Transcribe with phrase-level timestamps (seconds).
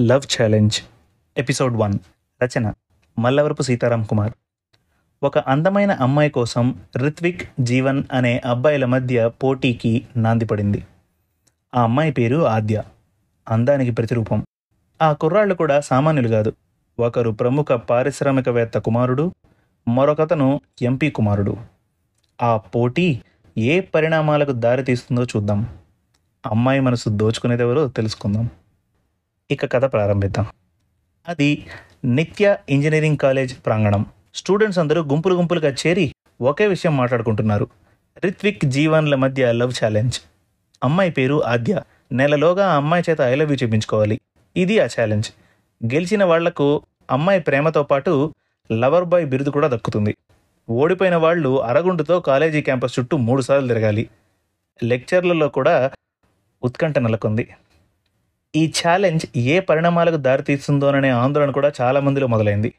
[0.00, 0.80] Love challenge
[1.38, 1.98] episode one
[2.42, 2.72] Rachana
[3.18, 4.32] Mallavarapu Sitaram Kumar.
[5.22, 10.84] ఒక అందమైన అమ్మాయి కోసం రిత్విక్ జీవన్ అనే అబ్బాయిల మధ్య పోటీకి నాంది పడింది.
[11.74, 12.82] ఆ అమ్మాయి పేరు ఆద్య
[13.48, 14.46] అందానికి ప్రతిరూపం.
[15.02, 16.52] ఆ కుర్రాళ్ళు కూడా సామాన్యులు కాదు.
[16.98, 19.34] ఒకరు ప్రముఖ పారిశ్రామికవేత్త కుమారుడు
[19.88, 21.56] మరొకతను ఎంపీ కుమారుడు.
[22.42, 23.20] ఆ పోటీ
[23.58, 25.66] ఏ పరిణామాలకు దారితీస్తుందో చూద్దాం.
[26.46, 28.50] అమ్మాయి మనసు దోచుకునేదెవరో తెలుసుకుందాం.
[29.50, 30.46] ఇక కథ ప్రారంభిద్దాం.
[31.28, 31.66] అది
[32.04, 34.06] నిత్య ఇంజనీరింగ్ కాలేజ్ ప్రాంగణం.
[34.34, 37.68] స్టూడెంట్స్ అందరూ గుంపులు గుంపులుగా చేరి ఒకే విషయం మాట్లాడుకుంటున్నారు.
[38.24, 40.20] రిత్విక్ జీవన్ల మధ్య లవ్ ఛాలెంజ్.
[40.84, 41.82] అమ్మాయి పేరు ఆద్య.
[42.12, 44.20] నెలలోగా అమ్మాయి చేత ఐ లవ్ యూ చూపించుకోవాలి.
[44.56, 45.30] ఇది ఆ ఛాలెంజ్.
[45.86, 48.34] గెలిచిన వాళ్ళకు అమ్మాయి ప్రేమతో పాటు
[48.72, 50.16] లవర్ బాయ్ బిరుదు కూడా దక్కుతుంది.
[50.70, 54.08] ఓడిపోయిన వాళ్ళు అరగుండుతో కాలేజీ క్యాంపస్ చుట్టూ మూడుసార్లు తిరగాలి.
[54.82, 55.90] లెక్చర్లలో కూడా
[56.62, 57.48] ఉత్కంఠ నెలకొంది.
[58.56, 62.74] ఈ ఛాలెంజ్ ఏ పరిణామాలకు దారితీస్తుందోననే ఆందోళన కూడా చాలా మందిలో మొదలైంది.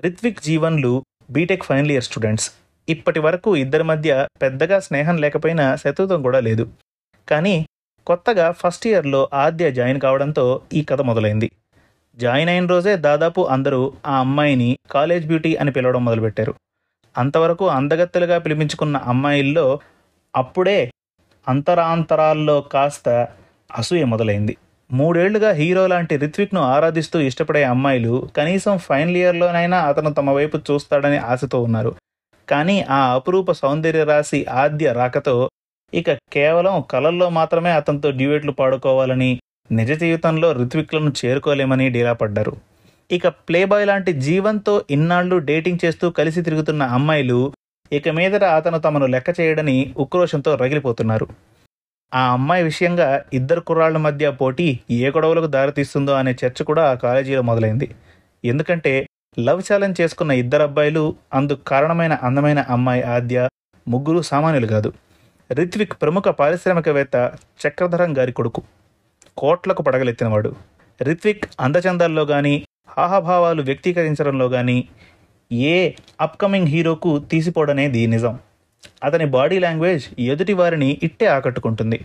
[0.00, 2.50] రిత్విక్ జీవన్లు బీటెక్ ఫైనల్ ఇయర్ స్టూడెంట్స్
[2.88, 6.64] ఇప్పటి వరకు ఇద్దరి మధ్య పెద్దగా స్నేహం లేకపోయినా శత్రుత్వం కూడా లేదు.
[7.28, 7.66] కానీ
[8.06, 11.50] కొత్తగా ఫస్ట్ ఇయర్లో ఆద్య జాయిన్ కావడంతో ఈ కథ మొదలైంది.
[12.18, 16.54] జాయిన్ అయిన రోజే దాదాపు అందరూ ఆ అమ్మాయిని కాలేజ్ బ్యూటీ అని పిలవడం మొదలుపెట్టారు.
[17.18, 19.80] అంతవరకు అందగత్తెలుగా పిలిపించుకున్న అమ్మాయిల్లో
[20.36, 20.90] అప్పుడే
[21.48, 23.08] అంతరాంతరాల్లో కాస్త
[23.70, 24.56] అసూయ మొదలైంది.
[24.92, 31.62] మూడేళ్ళుగా హీరో లాంటి రిత్విక్ను ఆరాధిస్తూ ఇష్టపడే అమ్మాయిలు కనీసం ఫైనల్ ఇయర్లోనైనా అతను తమ వైపు చూస్తాడని ఆశతో
[31.62, 31.92] ఉన్నారు.
[32.48, 35.50] కానీ ఆ అపురూప సౌందర్య రాశి ఆద్య రాకతో
[35.94, 39.40] ఇక కేవలం కలల్లో మాత్రమే అతనితో డ్యూయెట్లు పాడుకోవాలని
[39.72, 42.56] నిజ జీవితంలో రిత్విక్లను చేరుకోలేమని డీలా పడ్డారు.
[43.12, 47.52] ఇక ప్లేబాయ్ లాంటి జీవంతో ఇన్నాళ్ళు డేటింగ్ చేస్తూ కలిసి తిరుగుతున్న అమ్మాయిలు
[47.92, 51.28] ఇక మీదట అతను తమను లెక్క చేయడని ఉక్రోషంతో రగిలిపోతున్నారు.
[52.14, 57.42] ఆ అమ్మాయి విషయంగా ఇద్దరు కుర్రాళ్ళ మధ్య పోటీ ఏ గొడవలకు దారితీస్తుందో అనే చర్చ కూడా ఆ కాలేజీలో
[57.42, 57.94] మొదలైంది.
[58.44, 59.06] ఎందుకంటే
[59.38, 63.48] లవ్ ఛాలెంజ్ చేసుకున్న ఇద్దరు అబ్బాయిలు అందుకు కారణమైన అందమైన అమ్మాయి ఆద్య
[63.88, 64.92] ముగ్గురు సామాన్యులు కాదు.
[65.52, 67.32] రిత్విక్ ప్రముఖ పారిశ్రామికవేత్త
[67.66, 68.62] చక్రధరం గారి కొడుకు.
[69.36, 70.56] కోట్లకు పడగలెత్తినవాడు.
[71.02, 72.54] రిత్విక్ అందచందాల్లో కానీ
[72.88, 74.88] హాహాభావాలు వ్యక్తీకరించడంలో కానీ
[75.52, 78.38] ఏ అప్కమింగ్ హీరోకు తీసిపోవడనేది నిజం.
[79.04, 82.04] అతని బాడీ లాంగ్వేజ్ ఎదుటి వారిని ఇట్టే ఆకట్టుకుంటుంది.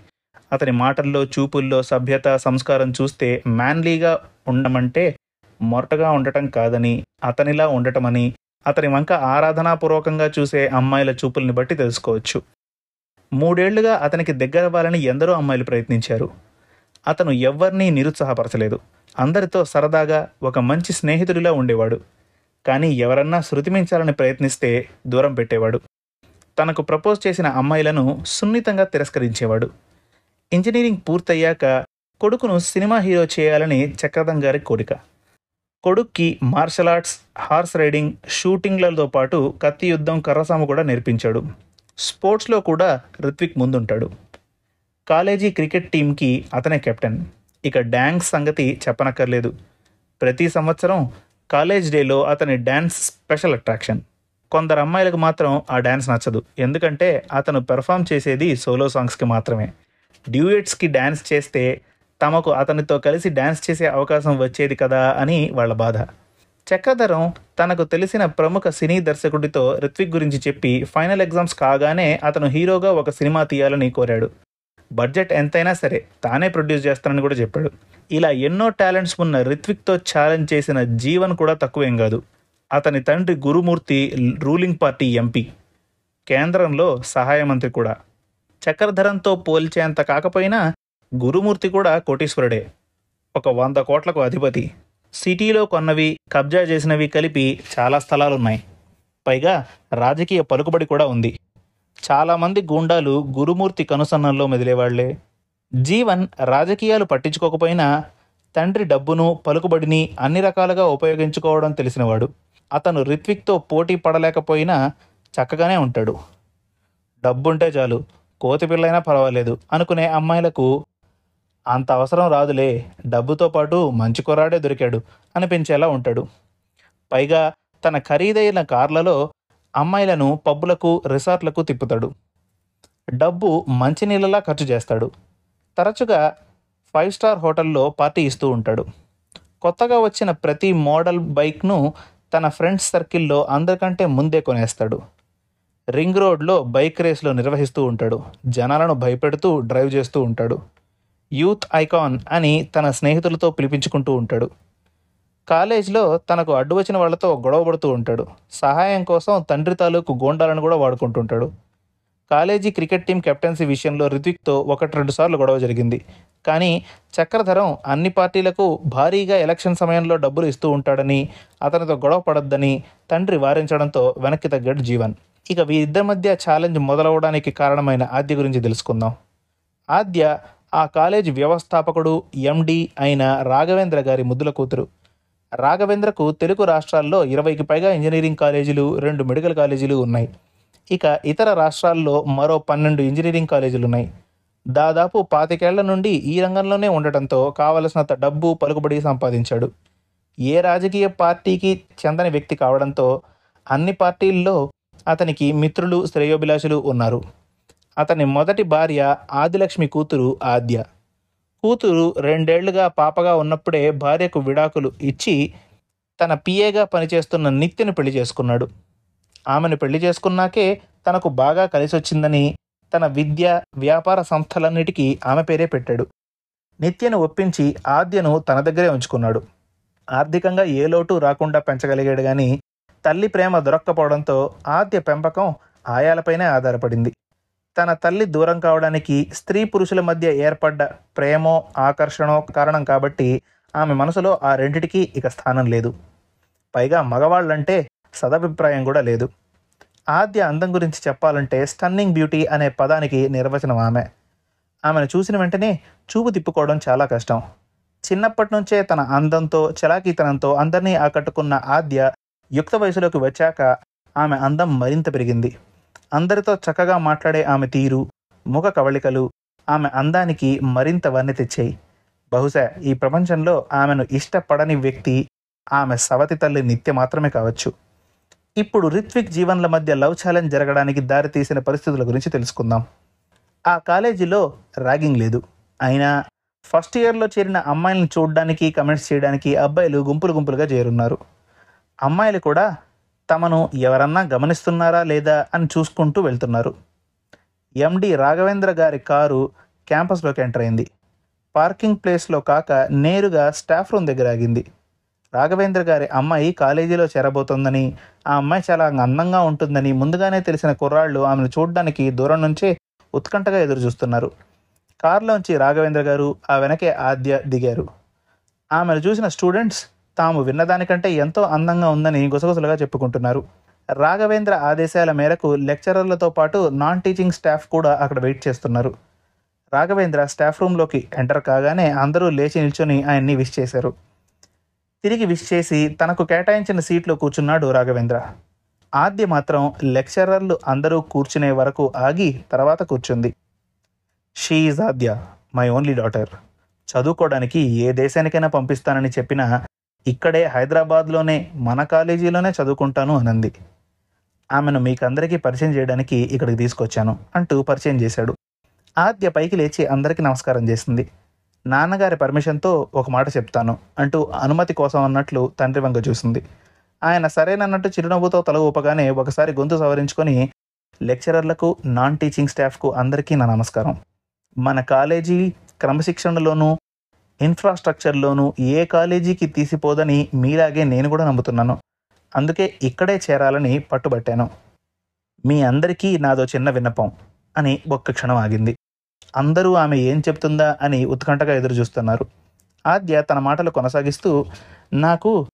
[0.53, 5.15] అతని మాటల్లో చూపుల్లో సభ్యత సంస్కారం చూస్తే మ్యాన్లీగా ఉండమంటే
[5.61, 8.33] మొరటగా ఉండటం కాదని అతనిలా ఉండటమని
[8.67, 12.41] అతని వంక ఆరాధనాపూర్వకంగా చూసే అమ్మాయిల చూపుల్ని బట్టి తెలుసుకోవచ్చు.
[13.33, 16.29] మూడేళ్ళుగా అతనికి దగ్గరవ్వాలని ఎందరో అమ్మాయిలు ప్రయత్నించారు.
[17.07, 18.79] అతను ఎవ్వరినీ నిరుత్సాహపరచలేదు.
[19.19, 22.01] అందరితో సరదాగా ఒక మంచి స్నేహితుడిలా ఉండేవాడు.
[22.67, 25.81] కానీ ఎవరన్నా శృతిమించాలని ప్రయత్నిస్తే దూరం పెట్టేవాడు.
[26.59, 29.69] తనకు ప్రపోజ్ చేసిన అమ్మాయిలను సున్నితంగా తిరస్కరించేవాడు.
[30.53, 31.85] ఇంజనీరింగ్ పూర్తయ్యాక
[32.21, 34.93] కొడుకును సినిమా హీరో చేయాలని చక్రధం గారి కోరిక.
[35.83, 41.43] కొడుక్కి మార్షల్ ఆర్ట్స్ హార్స్ రైడింగ్ షూటింగ్లతో పాటు కత్తి యుద్ధం కర్రసాము కూడా నేర్పించాడు.
[41.97, 44.11] స్పోర్ట్స్లో కూడా రిత్విక్ ముందుంటాడు.
[45.07, 47.25] కాలేజీ క్రికెట్ టీంకి అతనే కెప్టెన్.
[47.65, 49.53] ఇక డ్యాన్స్ సంగతి చెప్పనక్కర్లేదు.
[50.21, 51.11] ప్రతి సంవత్సరం
[51.51, 54.01] కాలేజ్ డేలో అతని డ్యాన్స్ స్పెషల్ అట్రాక్షన్.
[54.51, 56.43] కొందరు అమ్మాయిలకు మాత్రం ఆ డ్యాన్స్ నచ్చదు.
[56.59, 59.71] ఎందుకంటే అతను పెర్ఫామ్ చేసేది సోలో సాంగ్స్కి మాత్రమే.
[60.29, 61.81] డ్యూయెట్స్కి డ్యాన్స్ చేస్తే
[62.21, 65.97] తమకు అతనితో కలిసి డ్యాన్స్ చేసే అవకాశం వచ్చేది కదా అని వాళ్ళ బాధ.
[66.67, 73.09] చక్రధరం తనకు తెలిసిన ప్రముఖ సినీ దర్శకుడితో రిత్విక్ గురించి చెప్పి ఫైనల్ ఎగ్జామ్స్ కాగానే అతను హీరోగా ఒక
[73.09, 74.29] సినిమా తీయాలని కోరాడు.
[74.91, 77.71] బడ్జెట్ ఎంతైనా సరే తానే ప్రొడ్యూస్ చేస్తానని కూడా చెప్పాడు.
[78.11, 82.23] ఇలా ఎన్నో టాలెంట్స్ ఉన్న రిత్విక్తో ఛాలెంజ్ చేసిన జీవన్ కూడా తక్కువేం కాదు.
[82.73, 85.47] అతని తండ్రి గురుమూర్తి రూలింగ్ పార్టీ ఎంపీ.
[86.27, 87.95] కేంద్రంలో సహాయ మంత్రి కూడా.
[88.69, 90.73] చక్రధరంతో పోల్చేంత కాకపోయినా
[91.15, 92.71] గురుమూర్తి కూడా కోటీశ్వరుడే.
[93.35, 94.71] ఒక వంద కోట్లకు అధిపతి.
[95.13, 98.63] సిటీలో కొన్నవి కబ్జా చేసినవి కలిపి చాలా స్థలాలున్నాయి.
[99.27, 101.39] పైగా రాజకీయ పలుకుబడి కూడా ఉంది.
[102.11, 105.17] చాలామంది గూండాలు గురుమూర్తి కనుసన్నల్లో మెదిలేవాళ్ళే.
[105.75, 108.03] జీవన్ రాజకీయాలు పట్టించుకోకపోయినా
[108.55, 112.29] తండ్రి డబ్బును పలుకుబడిని అన్ని రకాలుగా ఉపయోగించుకోవడం తెలిసినవాడు.
[112.73, 114.91] అతను రిత్విక్తో పోటీ పడలేకపోయినా
[115.33, 116.19] చక్కగానే ఉంటాడు.
[117.23, 118.03] డబ్బుంటే చాలు
[118.41, 120.85] కోతి పిల్లైనా పర్వాలేదు అనుకునే అమ్మాయిలకు
[121.67, 125.01] అంత అవసరం రాదులే డబ్బుతో పాటు మంచి కుర్రాడే దొరికాడు
[125.35, 126.27] అనిపించేలా ఉంటాడు.
[127.11, 127.53] పైగా
[127.85, 129.29] తన ఖరీదైన కార్లలో
[129.75, 132.13] అమ్మాయిలను పబ్బులకు రిసార్ట్లకు తిప్పుతాడు.
[133.09, 135.11] డబ్బు మంచినీళ్ళలా ఖర్చు చేస్తాడు.
[135.77, 136.35] తరచుగా
[136.93, 138.85] ఫైవ్ స్టార్ హోటల్లో పార్టీ ఇస్తూ ఉంటాడు.
[139.61, 141.93] కొత్తగా వచ్చిన ప్రతి మోడల్ బైక్ను
[142.35, 145.01] తన ఫ్రెండ్స్ సర్కిల్లో అందరికంటే ముందే కొనేస్తాడు.
[145.89, 148.23] రింగ్ రోడ్లో బైక్ రేస్లో నిర్వహిస్తూ ఉంటాడు.
[148.45, 150.59] జనాలను భయపెడుతూ డ్రైవ్ చేస్తూ ఉంటాడు.
[151.33, 154.49] యూత్ ఐకాన్ అని తన స్నేహితులతో పిలిపించుకుంటూ ఉంటాడు.
[155.49, 158.27] కాలేజ్లో తనకు అడ్డు వచ్చిన వాళ్ళతో గొడవపడుతూ ఉంటాడు.
[158.51, 161.51] సహాయం కోసం తండ్రి తాలూకు గోండాలను కూడా వాడుకుంటుంటాడు.
[162.31, 165.99] కాలేజీ క్రికెట్ టీం కెప్టెన్సీ విషయంలో రితిక్తో ఒకటి రెండు సార్లు గొడవ జరిగింది.
[166.47, 166.71] కానీ
[167.17, 171.29] చక్రధరం అన్ని పార్టీలకు భారీగా ఎలక్షన్ సమయంలో డబ్బులు ఇస్తూ ఉంటాడని
[171.63, 175.13] అతనితో గొడవ పడొద్దని తండ్రి వారించడంతో వెనక్కి తగ్గాడు జీవన్.
[175.51, 179.11] ఇక వీరిద్దరి మధ్య ఛాలెంజ్ మొదలవడానికి కారణమైన ఆద్య గురించి తెలుసుకుందాం.
[179.89, 180.37] ఆద్య
[180.73, 184.87] ఆ కాలేజ్ వ్యవస్థాపకుడు ఎండి అయిన రాఘవేంద్ర గారి ముద్దుల కూతురు.
[185.53, 190.29] రాఘవేంద్రకు తెలుగు రాష్ట్రాల్లో ఇరవైకి పైగా ఇంజనీరింగ్ కాలేజీలు రెండు మెడికల్ కాలేజీలు ఉన్నాయి.
[190.91, 194.07] ఇక ఇతర రాష్ట్రాల్లో మరో పన్నెండు ఇంజనీరింగ్ కాలేజీలు ఉన్నాయి
[194.67, 199.71] దాదాపు పాతికేళ్ళ నుండి ఈ రంగంలోనే ఉండటంతో కావలసినంత డబ్బు పలుకుబడి సంపాదించాడు.
[200.39, 203.21] ఏ రాజకీయ పార్టీకి చెందని వ్యక్తి కావడంతో
[203.71, 204.55] అన్ని పార్టీల్లో
[205.07, 207.21] అతనికి మిత్రులు శ్రేయోభిలాషులు ఉన్నారు.
[207.97, 210.77] అతని మొదటి భార్య ఆదిలక్ష్మి కూతురు ఆద్య.
[211.63, 215.53] కూతురు రెండేళ్ళుగా పాపగా ఉన్నప్పుడే భార్యకు విడాకులు ఇచ్చి
[216.19, 218.67] తన పిఏగా పనిచేస్తున్న నిత్యను పెళ్ళి చేసుకున్నాడు.
[219.47, 222.55] ఆమెను పెళ్ళి చేసుకున్నాకే తనకు బాగా కలిసొచ్చిందని
[222.93, 226.07] తన విద్య వ్యాపార సంస్థలన్నిటికీ ఆమె పేరే పెట్టాడు.
[226.81, 229.41] నిత్యను ఒప్పించి ఆద్యను తన దగ్గరే ఉంచుకున్నాడు.
[230.09, 232.61] ఆర్థికంగా ఏ లోటు రాకుండా పెంచగలిగాడు కానీ
[233.05, 235.55] తల్లి ప్రేమ దొరక్కపోవడంతో ఆద్య పెంపకం
[235.87, 237.11] ఆయాలపైనే ఆధారపడింది.
[237.77, 243.41] తన తల్లి దూరం కావడానికి స్త్రీ పురుషుల మధ్య ఏర్పడ్డ ప్రేమో ఆకర్షణో కారణం కాబట్టి
[243.75, 245.93] ఆమె మనసులో ఆ రెండిటికీ ఇక స్థానం లేదు.
[246.75, 249.29] పైగా మగవాళ్ళంటే సదభిప్రాయం కూడా లేదు.
[250.09, 254.05] ఆద్య అందం గురించి చెప్పాలంటే స్టన్నింగ్ బ్యూటీ అనే పదానికి నిర్వచనం ఆమె.
[254.85, 257.41] ఆమెను చూసిన వెంటనే చూపు తిప్పుకోవడం చాలా కష్టం.
[258.11, 262.11] చిన్నప్పటి నుంచే తన అందంతో చలాకీతనంతో అందరినీ ఆకట్టుకున్న ఆద్య
[262.51, 263.61] యుక్త వయసులోకి వచ్చాక
[264.17, 265.57] ఆమె అందం మరింత పెరిగింది.
[266.13, 268.07] అందరితో చక్కగా మాట్లాడే ఆమె తీరు
[268.47, 269.31] ముఖ కవళికలు
[269.69, 271.79] ఆమె అందానికి మరింత వర్ణి తెచ్చాయి.
[272.33, 275.29] బహుశా ఈ ప్రపంచంలో ఆమెను ఇష్టపడని వ్యక్తి
[275.73, 277.84] ఆమె సవతి తల్లి నిత్య మాత్రమే కావచ్చు.
[278.57, 282.83] ఇప్పుడు రిత్విక్ జీవన్ల మధ్య లవ్ ఛాలెంజ్ జరగడానికి దారితీసిన పరిస్థితుల గురించి తెలుసుకుందాం.
[283.67, 285.43] ఆ కాలేజీలో ర్యాగింగ్ లేదు.
[285.81, 286.23] అయినా
[286.65, 291.17] ఫస్ట్ ఇయర్లో చేరిన అమ్మాయిలను చూడడానికి కమెంట్స్ చేయడానికి అబ్బాయిలు గుంపులు గుంపులుగా చేరున్నారు.
[292.03, 292.75] అమ్మాయిలు కూడా
[293.29, 296.75] తమను ఎవరన్నా గమనిస్తున్నారా లేదా అని చూసుకుంటూ వెళ్తున్నారు.
[297.75, 299.49] ఎండి రాఘవేంద్ర గారి కారు
[299.87, 300.91] క్యాంపస్లోకి ఎంటర్ అయింది.
[301.55, 304.65] పార్కింగ్ ప్లేస్లో కాక నేరుగా స్టాఫ్ రూమ్ దగ్గర ఆగింది.
[305.35, 307.85] రాఘవేంద్ర గారి అమ్మాయి కాలేజీలో చేరబోతోందని
[308.27, 312.69] ఆ అమ్మాయి చాలా అందంగా ఉంటుందని ముందుగానే తెలిసిన కుర్రాళ్ళు ఆమెను చూడడానికి దూరం నుంచే
[313.13, 314.29] ఉత్కంఠగా ఎదురు చూస్తున్నారు
[315.03, 317.85] కారులోంచి రాఘవేంద్ర గారు ఆ వెనకే ఆద్య దిగారు.
[318.71, 319.81] ఆమెను చూసిన స్టూడెంట్స్
[320.17, 323.41] తాము విన్నదానికంటే ఎంతో అందంగా ఉందని గుసగుసలుగా చెప్పుకుంటున్నారు.
[323.89, 328.91] రాఘవేంద్ర ఆదేశాల మేరకు లెక్చరర్లతో పాటు నాన్ టీచింగ్ స్టాఫ్ కూడా అక్కడ వెయిట్ చేస్తున్నారు.
[329.73, 333.91] రాఘవేంద్ర స్టాఫ్ రూమ్లోకి ఎంటర్ కాగానే అందరూ లేచి నిల్చొని ఆయన్ని విష్ చేశారు.
[335.05, 338.21] తిరిగి విష్ చేసి తనకు కేటాయించిన సీట్లో కూర్చున్నాడు రాఘవేంద్ర.
[338.95, 343.35] ఆద్య మాత్రం లెక్చరర్లు అందరూ కూర్చునే వరకు ఆగి తర్వాత కూర్చుంది.
[344.35, 346.29] She is Adya my only daughter.
[346.89, 349.65] చదువుకోవడానికి ఏ దేశానికైనా పంపిస్తానని చెప్పినా
[350.07, 353.51] ఇక్కడే హైదరాబాద్లోనే మన కాలేజీలోనే చదువుకుంటాను అనంది.
[354.51, 358.35] ఆమెను మీకందరికీ పరిచయం చేయడానికి ఇక్కడికి తీసుకొచ్చాను అంటూ పరిచయం చేశాడు.
[358.97, 361.09] ఆద్య పైకి లేచి అందరికీ నమస్కారం చేసింది.
[361.67, 366.45] నాన్నగారి పర్మిషన్తో ఒక మాట చెప్తాను అంటూ అనుమతి కోసం అన్నట్లు తండ్రి వంక చూసింది.
[367.03, 370.49] ఆయన సరేనన్నట్టు చిరునవ్వుతో తల ఊపగానే ఒకసారి గొంతు సవరించుకొని
[371.01, 373.95] లెక్చరర్లకు నాన్ టీచింగ్ స్టాఫ్కు అందరికీ నా నమస్కారం.
[374.57, 375.49] మన కాలేజీ
[375.81, 376.77] క్రమశిక్షణలోనూ
[377.41, 381.77] ఇన్ఫ్రాస్ట్రక్చర్లోనూ ఏ కాలేజీకి తీసిపోదని మీలాగే నేను కూడా నమ్ముతున్నాను.
[382.35, 384.49] అందుకే ఇక్కడే చేరాలని పట్టుబట్టాను.
[385.45, 387.11] మీ అందరికీ నాదో చిన్న విన్నపం
[387.57, 388.74] అని ఒక్క క్షణం ఆగింది.
[389.35, 392.25] అందరూ ఆమె ఏం చెప్తుందా అని ఉత్కంఠగా ఎదురు చూస్తున్నారు
[392.87, 394.45] ఆద్య తన మాటలు కొనసాగిస్తూ
[394.93, 395.47] నాకు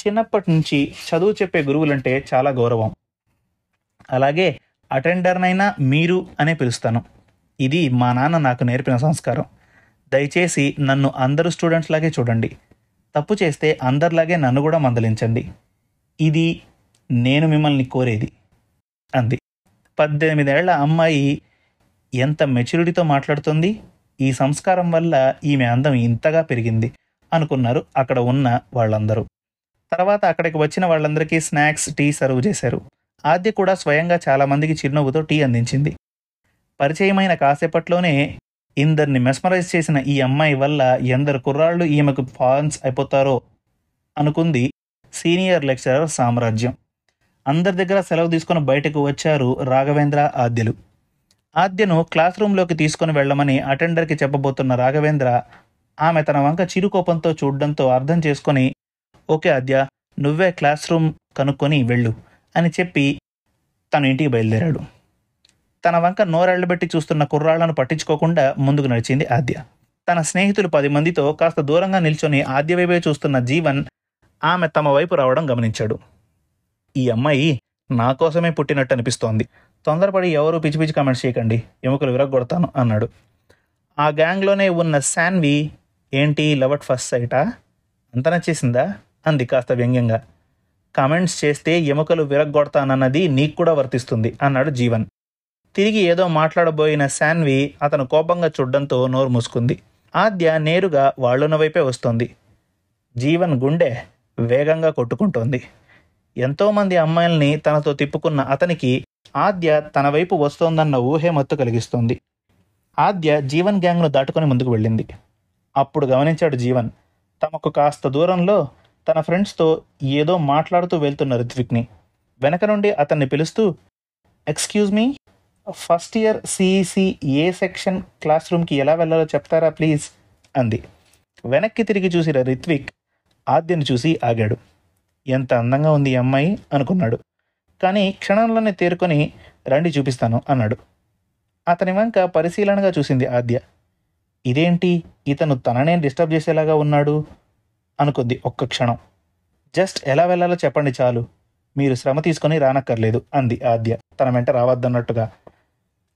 [0.00, 2.94] చిన్నప్పటి నుంచి చదువు చెప్పే గురువులంటే చాలా గౌరవం.
[4.10, 4.60] అలాగే
[4.92, 7.04] అటెండర్నైనా మీరు అనే పిలుస్తాను.
[7.60, 9.44] ఇది మా నాన్న నాకు నేర్పిన సంస్కారం.
[10.12, 12.56] దయచేసి నన్ను అందరు స్టూడెంట్స్ లాగే చూడండి.
[13.16, 15.50] తప్పు చేస్తే అందరిలాగే నన్ను కూడా మందలించండి.
[16.20, 16.62] ఇది
[17.10, 18.32] నేను మిమ్మల్ని కోరేది
[19.14, 19.38] అంది.
[19.98, 21.42] పద్దెనిమిదేళ్ళ అమ్మాయి
[22.14, 23.80] ఎంత మెచ్యూరిటీతో మాట్లాడుతుంది?
[24.20, 26.92] ఈ సంస్కారం వల్ల ఈమె అందం ఇంతగా పెరిగింది
[27.32, 29.26] అనుకున్నారు అక్కడ ఉన్న వాళ్ళందరూ.
[29.92, 32.80] తర్వాత అక్కడికి వచ్చిన వాళ్ళందరికీ స్నాక్స్ టీ సర్వ్ చేశారు.
[33.26, 35.96] ఆద్య కూడా స్వయంగా చాలామందికి చిరునవ్వుతో టీ అందించింది.
[36.80, 38.38] పరిచయమైన కాసేపట్లోనే
[38.78, 43.40] ఇందరిని మెస్మరైజ్ చేసిన ఈ అమ్మాయి వల్ల ఎందరు కుర్రాళ్ళు ఈమెకు ఫాన్స్ అయిపోతారో
[44.18, 44.72] అనుకుంది
[45.12, 46.76] సీనియర్ లెక్చరర్ సామ్రాజ్యం.
[47.48, 50.89] అందరి దగ్గర సెలవు తీసుకుని బయటకు వచ్చారు రాఘవేంద్ర ఆద్యలు.
[51.56, 55.28] ఆద్యను క్లాస్ రూమ్లోకి తీసుకుని వెళ్ళమని అటెండర్కి చెప్పబోతున్న రాఘవేంద్ర
[55.98, 58.64] ఆమె తన వంక చిరుకోపంతో చూడడంతో అర్థం చేసుకొని
[59.28, 59.86] ఓకే ఆద్య
[60.18, 62.12] నువ్వే క్లాస్ రూమ్ కనుక్కొని వెళ్ళు
[62.54, 63.04] అని చెప్పి
[63.92, 64.80] తను ఇంటికి బయలుదేరాడు.
[65.84, 69.56] తన వంక నోరెళ్ళబెట్టి చూస్తున్న కుర్రాళ్ళను పట్టించుకోకుండా ముందుకు నడిచింది ఆద్య.
[70.08, 73.80] తన స్నేహితులు పది మందితో కాస్త దూరంగా నిల్చొని ఆద్య వైపే చూస్తున్న జీవన్
[74.42, 75.96] ఆమె తమ వైపు రావడం గమనించాడు.
[76.96, 77.48] ఈ అమ్మాయి
[77.90, 79.44] నా కోసమే పుట్టినట్టు అనిపిస్తోంది.
[79.86, 81.62] తొందరపడి ఎవరు పిచ్చి పిచ్చి కామెంట్స్ చేయకండి.
[81.84, 83.08] ఎముకలు విరగొడతాను అన్నాడు.
[83.98, 85.70] ఆ గ్యాంగ్లోనే ఉన్న శాన్వి
[86.14, 87.52] ఏంటి లవ్ అట్ ఫస్ట్ సైటా
[88.14, 88.94] అంత నచ్చేసిందా?
[89.26, 90.22] అంది కాస్త వ్యంగ్యంగా.
[90.96, 95.04] కామెంట్స్ చేస్తే ఎముకలు విరగ్గొడతానన్నది నీకు కూడా వర్తిస్తుంది అన్నాడు జీవన్.
[95.76, 99.82] తిరిగి ఏదో మాట్లాడబోయిన శాన్వి అతను కోపంగా చూడ్డంతో నోరు మూసుకుంది.
[100.16, 102.36] ఆద్య నేరుగా వాళ్ళున్న వైపే వస్తోంది.
[103.16, 103.96] జీవన్ గుండె
[104.38, 105.62] వేగంగా కొట్టుకుంటోంది.
[106.36, 109.04] ఎంతోమంది అమ్మాయిల్ని తనతో తిప్పుకున్న అతనికి
[109.36, 112.20] ఆద్య తన వైపు వస్తోందన్న ఊహే మత్తు కలిగిస్తోంది.
[112.98, 115.06] ఆద్య జీవన్ గ్యాంగ్ను దాటుకొని ముందుకు వెళ్ళింది.
[115.76, 116.90] అప్పుడు గమనించాడు జీవన్
[117.42, 118.68] తమకు కాస్త దూరంలో
[119.08, 121.88] తన ఫ్రెండ్స్తో ఏదో మాట్లాడుతూ వెళ్తున్న రిత్విక్ని.
[122.40, 123.74] వెనక నుండి అతన్ని పిలుస్తూ
[124.48, 125.16] excuse me
[125.70, 130.02] first year CEC A section class రూమ్కి ఎలా వెళ్ళాలో చెప్తారా ప్లీజ్?
[130.56, 130.84] అంది.
[131.44, 132.90] వెనక్కి తిరిగి చూసిన రిత్విక్
[133.48, 134.56] ఆద్యను చూసి ఆగాడు.
[135.26, 137.18] ఎంత అందంగా ఉంది ఈ అమ్మాయి అనుకున్నాడు.
[137.82, 139.32] కానీ క్షణంలోనే తేరుకొని
[139.68, 140.76] రండి చూపిస్తాను అన్నాడు.
[141.68, 143.60] అతని వంక పరిశీలనగా చూసింది ఆద్య.
[144.46, 145.02] ఇదేంటి?
[145.28, 147.24] ఇతను తననే డిస్టర్బ్ చేసేలాగా ఉన్నాడు?
[148.00, 148.98] అనుకుంది ఒక్క క్షణం.
[149.74, 151.26] జస్ట్ ఎలా వెళ్ళాలో చెప్పండి చాలు.
[151.76, 153.98] మీరు శ్రమ తీసుకొని రానక్కర్లేదు అంది ఆద్య.
[154.20, 155.30] తన వెంట రావద్దన్నట్టుగా.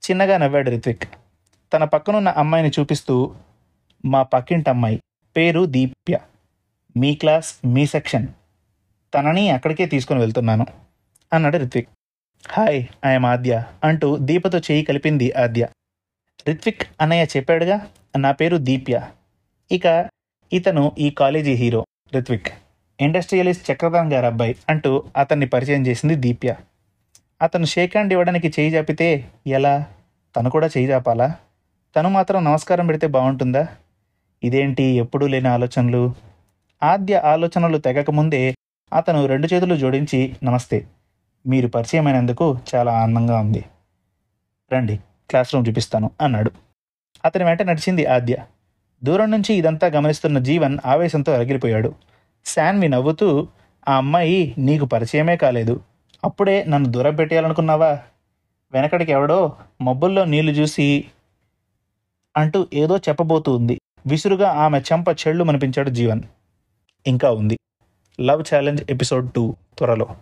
[0.03, 1.05] చిన్నగా నవ్వాడు రిత్విక్.
[1.73, 3.35] తన పక్కనున్న అమ్మాయిని చూపిస్తూ
[4.05, 5.01] మా పక్కింటి అమ్మాయి
[5.37, 6.19] పేరు దీప్య.
[6.97, 8.29] మీ క్లాస్ మీ సెక్షన్.
[9.15, 10.67] తనని అక్కడికే తీసుకొని వెళ్తున్నాను.
[11.35, 11.89] అన్నాడు రిత్విక్.
[12.55, 13.53] హాయ్ ఐఎమ్ ఆద్య
[13.85, 15.65] అంటూ దీపతో చేయి కలిపింది ఆద్య.
[16.49, 17.77] రిత్విక్ అన్నయ్య చెప్పాడుగా
[18.17, 19.03] నా పేరు దీప్య.
[19.71, 19.87] ఇక
[20.53, 22.51] ఇతను ఈ college hero Ritvik.
[23.01, 26.57] Industrialist Chakradhan గారు అబ్బాయి అంటూ అతన్ని పరిచయం చేసింది దీప్య.
[27.43, 29.87] అతను షేక్ హ్యాండ్ ఇవ్వడానికి చేయి చాపితే ఎలా?
[30.37, 31.37] తను కూడా చేయి చాపాలా
[31.97, 33.69] తను మాత్రం నమస్కారం పెడితే బాగుంటుందా?
[34.43, 36.15] ఇదేంటి ఎప్పుడూ లేని ఆలోచనలు?
[36.83, 38.55] ఆద్య ఆలోచనలు తెగకముందే
[38.93, 40.79] అతను రెండు చేతులు జోడించి నమస్తే.
[41.47, 43.65] మీరు పరిచయమైనందుకు చాలా ఆనందంగా ఉంది.
[44.73, 44.97] రండి
[45.31, 46.51] క్లాస్ రూమ్ చూపిస్తాను అన్నాడు.
[47.25, 48.37] అతని వెంట నడిచింది ఆద్య.
[49.05, 51.95] దూరం నుంచి ఇదంతా గమనిస్తున్న జీవన్ ఆవేశంతో అరగిలిపోయాడు
[52.47, 53.49] శాన్వి నవ్వుతూ
[53.89, 55.81] ఆ అమ్మాయి నీకు పరిచయమే కాలేదు.
[56.25, 57.99] అప్పుడే నన్ను దూరం పెట్టేయాలనుకున్నావా?
[58.73, 61.05] వెనకడికి ఎవడో మబ్బుల్లో నీళ్ళు చూసి
[62.37, 63.81] అంటూ ఏదో చెప్పబోతూ ఉంది.
[64.07, 66.23] విసురుగా ఆమె చెంప చెళ్ళు మనిపించాడు జీవన్.
[67.07, 67.59] ఇంకా ఉంది.
[68.21, 70.17] లవ్ ఛాలెంజ్ ఎపిసోడ్ టూ త్వరలో.